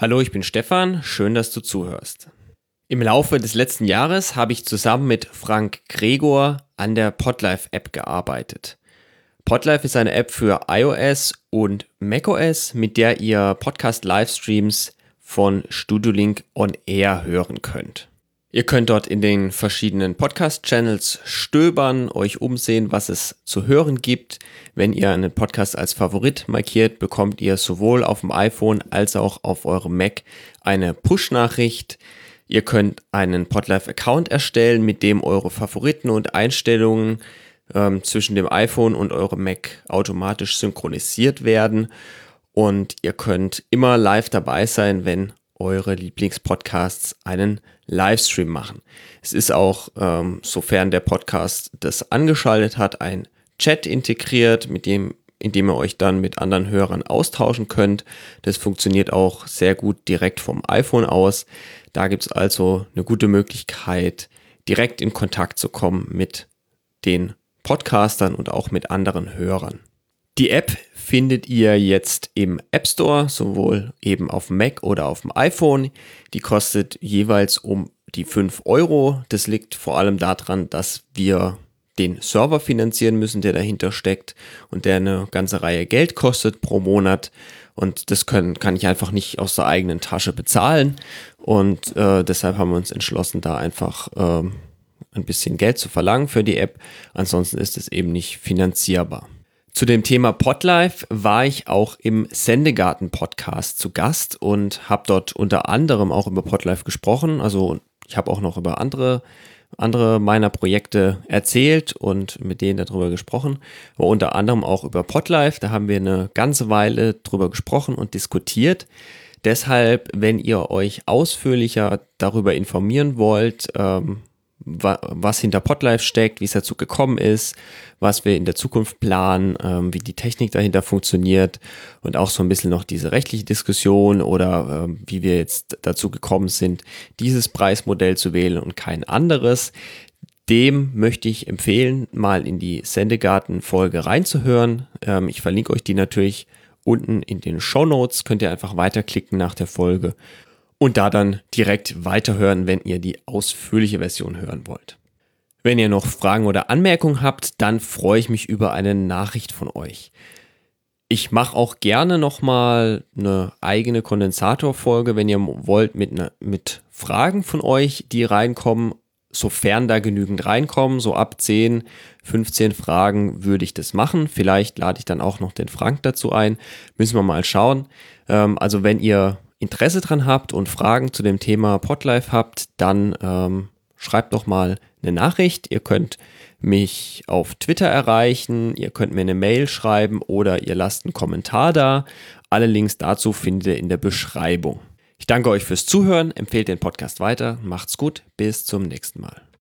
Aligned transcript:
Hallo, 0.00 0.20
ich 0.20 0.30
bin 0.30 0.44
Stefan, 0.44 1.02
schön, 1.02 1.34
dass 1.34 1.50
du 1.50 1.60
zuhörst. 1.60 2.30
Im 2.86 3.02
Laufe 3.02 3.40
des 3.40 3.54
letzten 3.54 3.84
Jahres 3.84 4.36
habe 4.36 4.52
ich 4.52 4.64
zusammen 4.64 5.08
mit 5.08 5.24
Frank 5.24 5.80
Gregor 5.88 6.58
an 6.76 6.94
der 6.94 7.10
Podlife-App 7.10 7.92
gearbeitet. 7.92 8.78
Podlife 9.44 9.84
ist 9.84 9.96
eine 9.96 10.12
App 10.12 10.30
für 10.30 10.60
iOS 10.70 11.32
und 11.50 11.86
macOS, 11.98 12.74
mit 12.74 12.96
der 12.96 13.18
ihr 13.18 13.56
Podcast-Livestreams 13.58 14.94
von 15.18 15.64
StudioLink 15.68 16.44
on 16.54 16.74
Air 16.86 17.24
hören 17.24 17.60
könnt. 17.60 18.08
Ihr 18.50 18.64
könnt 18.64 18.88
dort 18.88 19.06
in 19.06 19.20
den 19.20 19.52
verschiedenen 19.52 20.14
Podcast-Channels 20.14 21.20
stöbern, 21.24 22.10
euch 22.10 22.40
umsehen, 22.40 22.90
was 22.90 23.10
es 23.10 23.36
zu 23.44 23.66
hören 23.66 24.00
gibt. 24.00 24.38
Wenn 24.74 24.94
ihr 24.94 25.10
einen 25.10 25.30
Podcast 25.30 25.76
als 25.76 25.92
Favorit 25.92 26.46
markiert, 26.48 26.98
bekommt 26.98 27.42
ihr 27.42 27.58
sowohl 27.58 28.02
auf 28.02 28.20
dem 28.20 28.32
iPhone 28.32 28.82
als 28.88 29.16
auch 29.16 29.44
auf 29.44 29.66
eurem 29.66 29.98
Mac 29.98 30.22
eine 30.62 30.94
Push-Nachricht. 30.94 31.98
Ihr 32.46 32.62
könnt 32.62 33.02
einen 33.12 33.44
Podlife-Account 33.44 34.30
erstellen, 34.30 34.80
mit 34.82 35.02
dem 35.02 35.22
eure 35.22 35.50
Favoriten 35.50 36.08
und 36.08 36.34
Einstellungen 36.34 37.18
ähm, 37.74 38.02
zwischen 38.02 38.34
dem 38.34 38.50
iPhone 38.50 38.94
und 38.94 39.12
eurem 39.12 39.44
Mac 39.44 39.82
automatisch 39.90 40.56
synchronisiert 40.56 41.44
werden. 41.44 41.92
Und 42.52 42.96
ihr 43.02 43.12
könnt 43.12 43.62
immer 43.68 43.98
live 43.98 44.30
dabei 44.30 44.64
sein, 44.64 45.04
wenn 45.04 45.34
eure 45.58 45.94
Lieblingspodcasts 45.94 47.16
einen 47.24 47.60
Livestream 47.86 48.48
machen. 48.48 48.82
Es 49.22 49.32
ist 49.32 49.50
auch, 49.50 49.88
ähm, 49.98 50.40
sofern 50.42 50.90
der 50.90 51.00
Podcast 51.00 51.70
das 51.80 52.12
angeschaltet 52.12 52.78
hat, 52.78 53.00
ein 53.00 53.26
Chat 53.58 53.86
integriert, 53.86 54.68
mit 54.68 54.86
dem, 54.86 55.14
in 55.38 55.52
dem 55.52 55.68
ihr 55.68 55.76
euch 55.76 55.96
dann 55.98 56.20
mit 56.20 56.38
anderen 56.38 56.68
Hörern 56.68 57.02
austauschen 57.02 57.68
könnt. 57.68 58.04
Das 58.42 58.56
funktioniert 58.56 59.12
auch 59.12 59.46
sehr 59.46 59.74
gut 59.74 60.06
direkt 60.08 60.40
vom 60.40 60.62
iPhone 60.68 61.04
aus. 61.04 61.46
Da 61.92 62.08
gibt 62.08 62.24
es 62.24 62.32
also 62.32 62.86
eine 62.94 63.04
gute 63.04 63.26
Möglichkeit, 63.28 64.28
direkt 64.68 65.00
in 65.00 65.12
Kontakt 65.12 65.58
zu 65.58 65.68
kommen 65.68 66.08
mit 66.10 66.46
den 67.04 67.34
Podcastern 67.62 68.34
und 68.34 68.50
auch 68.50 68.70
mit 68.70 68.90
anderen 68.90 69.34
Hörern. 69.34 69.80
Die 70.38 70.50
App 70.50 70.76
findet 70.94 71.48
ihr 71.48 71.80
jetzt 71.80 72.30
im 72.34 72.60
App 72.70 72.86
Store, 72.86 73.28
sowohl 73.28 73.92
eben 74.00 74.30
auf 74.30 74.46
dem 74.46 74.58
Mac 74.58 74.84
oder 74.84 75.06
auf 75.06 75.22
dem 75.22 75.36
iPhone. 75.36 75.90
Die 76.32 76.38
kostet 76.38 76.96
jeweils 77.02 77.58
um 77.58 77.90
die 78.14 78.24
5 78.24 78.62
Euro. 78.64 79.22
Das 79.30 79.48
liegt 79.48 79.74
vor 79.74 79.98
allem 79.98 80.18
daran, 80.18 80.70
dass 80.70 81.02
wir 81.12 81.58
den 81.98 82.20
Server 82.20 82.60
finanzieren 82.60 83.16
müssen, 83.16 83.40
der 83.40 83.52
dahinter 83.52 83.90
steckt 83.90 84.36
und 84.70 84.84
der 84.84 84.96
eine 84.96 85.26
ganze 85.32 85.60
Reihe 85.62 85.86
Geld 85.86 86.14
kostet 86.14 86.60
pro 86.60 86.78
Monat. 86.78 87.32
Und 87.74 88.12
das 88.12 88.26
können, 88.26 88.54
kann 88.60 88.76
ich 88.76 88.86
einfach 88.86 89.10
nicht 89.10 89.40
aus 89.40 89.56
der 89.56 89.66
eigenen 89.66 90.00
Tasche 90.00 90.32
bezahlen. 90.32 90.94
Und 91.38 91.96
äh, 91.96 92.22
deshalb 92.22 92.58
haben 92.58 92.70
wir 92.70 92.76
uns 92.76 92.92
entschlossen, 92.92 93.40
da 93.40 93.56
einfach 93.56 94.08
ähm, 94.16 94.52
ein 95.14 95.24
bisschen 95.24 95.56
Geld 95.56 95.78
zu 95.78 95.88
verlangen 95.88 96.28
für 96.28 96.44
die 96.44 96.58
App. 96.58 96.78
Ansonsten 97.12 97.58
ist 97.58 97.76
es 97.76 97.88
eben 97.88 98.12
nicht 98.12 98.38
finanzierbar. 98.38 99.28
Zu 99.78 99.86
dem 99.86 100.02
Thema 100.02 100.32
Podlife 100.32 101.06
war 101.08 101.46
ich 101.46 101.68
auch 101.68 101.94
im 102.00 102.26
Sendegarten 102.32 103.10
Podcast 103.10 103.78
zu 103.78 103.90
Gast 103.90 104.42
und 104.42 104.90
habe 104.90 105.04
dort 105.06 105.34
unter 105.34 105.68
anderem 105.68 106.10
auch 106.10 106.26
über 106.26 106.42
Podlife 106.42 106.82
gesprochen. 106.82 107.40
Also 107.40 107.78
ich 108.08 108.16
habe 108.16 108.28
auch 108.28 108.40
noch 108.40 108.56
über 108.56 108.80
andere 108.80 109.22
andere 109.76 110.18
meiner 110.18 110.50
Projekte 110.50 111.22
erzählt 111.28 111.92
und 111.92 112.44
mit 112.44 112.60
denen 112.60 112.84
darüber 112.84 113.08
gesprochen, 113.08 113.60
aber 113.96 114.08
unter 114.08 114.34
anderem 114.34 114.64
auch 114.64 114.82
über 114.82 115.04
Podlife. 115.04 115.60
Da 115.60 115.70
haben 115.70 115.86
wir 115.86 115.98
eine 115.98 116.28
ganze 116.34 116.68
Weile 116.68 117.14
drüber 117.14 117.48
gesprochen 117.48 117.94
und 117.94 118.14
diskutiert. 118.14 118.88
Deshalb, 119.44 120.08
wenn 120.12 120.40
ihr 120.40 120.72
euch 120.72 121.02
ausführlicher 121.06 122.00
darüber 122.18 122.52
informieren 122.52 123.16
wollt, 123.16 123.68
ähm, 123.76 124.24
was 124.80 125.40
hinter 125.40 125.60
Podlife 125.60 126.04
steckt, 126.04 126.40
wie 126.40 126.44
es 126.44 126.52
dazu 126.52 126.74
gekommen 126.74 127.18
ist, 127.18 127.56
was 128.00 128.24
wir 128.24 128.36
in 128.36 128.44
der 128.44 128.54
Zukunft 128.54 129.00
planen, 129.00 129.56
ähm, 129.62 129.92
wie 129.94 129.98
die 129.98 130.14
Technik 130.14 130.52
dahinter 130.52 130.82
funktioniert 130.82 131.58
und 132.00 132.16
auch 132.16 132.30
so 132.30 132.42
ein 132.42 132.48
bisschen 132.48 132.70
noch 132.70 132.84
diese 132.84 133.12
rechtliche 133.12 133.44
Diskussion 133.44 134.22
oder 134.22 134.84
ähm, 134.84 134.98
wie 135.06 135.22
wir 135.22 135.36
jetzt 135.36 135.78
dazu 135.82 136.10
gekommen 136.10 136.48
sind, 136.48 136.82
dieses 137.20 137.48
Preismodell 137.48 138.16
zu 138.16 138.32
wählen 138.32 138.58
und 138.58 138.76
kein 138.76 139.04
anderes. 139.04 139.72
Dem 140.48 140.92
möchte 140.94 141.28
ich 141.28 141.46
empfehlen, 141.46 142.08
mal 142.12 142.46
in 142.46 142.58
die 142.58 142.80
Sendegarten-Folge 142.82 144.06
reinzuhören. 144.06 144.86
Ähm, 145.02 145.28
ich 145.28 145.42
verlinke 145.42 145.72
euch 145.72 145.84
die 145.84 145.94
natürlich 145.94 146.46
unten 146.84 147.22
in 147.22 147.40
den 147.40 147.60
Show 147.60 147.84
Notes. 147.84 148.24
Könnt 148.24 148.40
ihr 148.40 148.50
einfach 148.50 148.76
weiterklicken 148.76 149.36
nach 149.36 149.54
der 149.54 149.66
Folge 149.66 150.14
und 150.78 150.96
da 150.96 151.10
dann 151.10 151.40
direkt 151.54 152.04
weiterhören, 152.04 152.66
wenn 152.66 152.80
ihr 152.80 152.98
die 152.98 153.18
ausführliche 153.26 153.98
Version 153.98 154.40
hören 154.40 154.66
wollt. 154.66 154.98
Wenn 155.62 155.78
ihr 155.78 155.88
noch 155.88 156.06
Fragen 156.06 156.46
oder 156.46 156.70
Anmerkungen 156.70 157.20
habt, 157.20 157.60
dann 157.60 157.80
freue 157.80 158.20
ich 158.20 158.28
mich 158.28 158.48
über 158.48 158.72
eine 158.72 158.94
Nachricht 158.94 159.52
von 159.52 159.68
euch. 159.74 160.12
Ich 161.08 161.32
mache 161.32 161.56
auch 161.56 161.80
gerne 161.80 162.18
nochmal 162.18 163.04
eine 163.16 163.52
eigene 163.60 164.02
Kondensatorfolge, 164.02 165.16
wenn 165.16 165.28
ihr 165.28 165.40
wollt, 165.40 165.94
mit, 165.94 166.12
ne, 166.12 166.32
mit 166.38 166.82
Fragen 166.90 167.42
von 167.42 167.60
euch, 167.60 168.04
die 168.12 168.24
reinkommen, 168.24 168.94
sofern 169.30 169.88
da 169.88 169.98
genügend 169.98 170.44
reinkommen, 170.46 171.00
so 171.00 171.14
ab 171.14 171.40
10, 171.40 171.84
15 172.24 172.72
Fragen 172.72 173.44
würde 173.44 173.64
ich 173.64 173.74
das 173.74 173.94
machen. 173.94 174.28
Vielleicht 174.28 174.78
lade 174.78 174.98
ich 174.98 175.04
dann 175.04 175.20
auch 175.20 175.40
noch 175.40 175.52
den 175.52 175.68
Frank 175.68 176.02
dazu 176.02 176.32
ein. 176.32 176.58
Müssen 176.98 177.16
wir 177.16 177.22
mal 177.22 177.44
schauen. 177.44 177.88
Ähm, 178.28 178.58
also 178.58 178.82
wenn 178.82 179.00
ihr 179.00 179.38
Interesse 179.58 180.00
dran 180.00 180.24
habt 180.24 180.52
und 180.52 180.68
Fragen 180.68 181.12
zu 181.12 181.22
dem 181.22 181.40
Thema 181.40 181.78
Podlife 181.78 182.32
habt, 182.32 182.68
dann 182.76 183.16
ähm, 183.20 183.68
schreibt 183.96 184.32
doch 184.32 184.46
mal 184.46 184.78
eine 185.02 185.12
Nachricht. 185.12 185.70
Ihr 185.70 185.80
könnt 185.80 186.18
mich 186.60 187.22
auf 187.26 187.54
Twitter 187.54 187.86
erreichen, 187.86 188.74
ihr 188.76 188.90
könnt 188.90 189.12
mir 189.12 189.20
eine 189.20 189.34
Mail 189.34 189.68
schreiben 189.68 190.22
oder 190.22 190.66
ihr 190.66 190.74
lasst 190.74 191.04
einen 191.04 191.12
Kommentar 191.12 191.72
da. 191.72 192.04
Alle 192.50 192.66
Links 192.66 192.98
dazu 192.98 193.32
findet 193.32 193.66
ihr 193.66 193.78
in 193.78 193.88
der 193.88 193.96
Beschreibung. 193.96 194.80
Ich 195.18 195.26
danke 195.26 195.50
euch 195.50 195.64
fürs 195.64 195.86
Zuhören, 195.86 196.30
empfehlt 196.30 196.68
den 196.68 196.78
Podcast 196.78 197.20
weiter, 197.20 197.58
macht's 197.62 197.96
gut, 197.96 198.22
bis 198.36 198.64
zum 198.64 198.82
nächsten 198.82 199.20
Mal. 199.20 199.47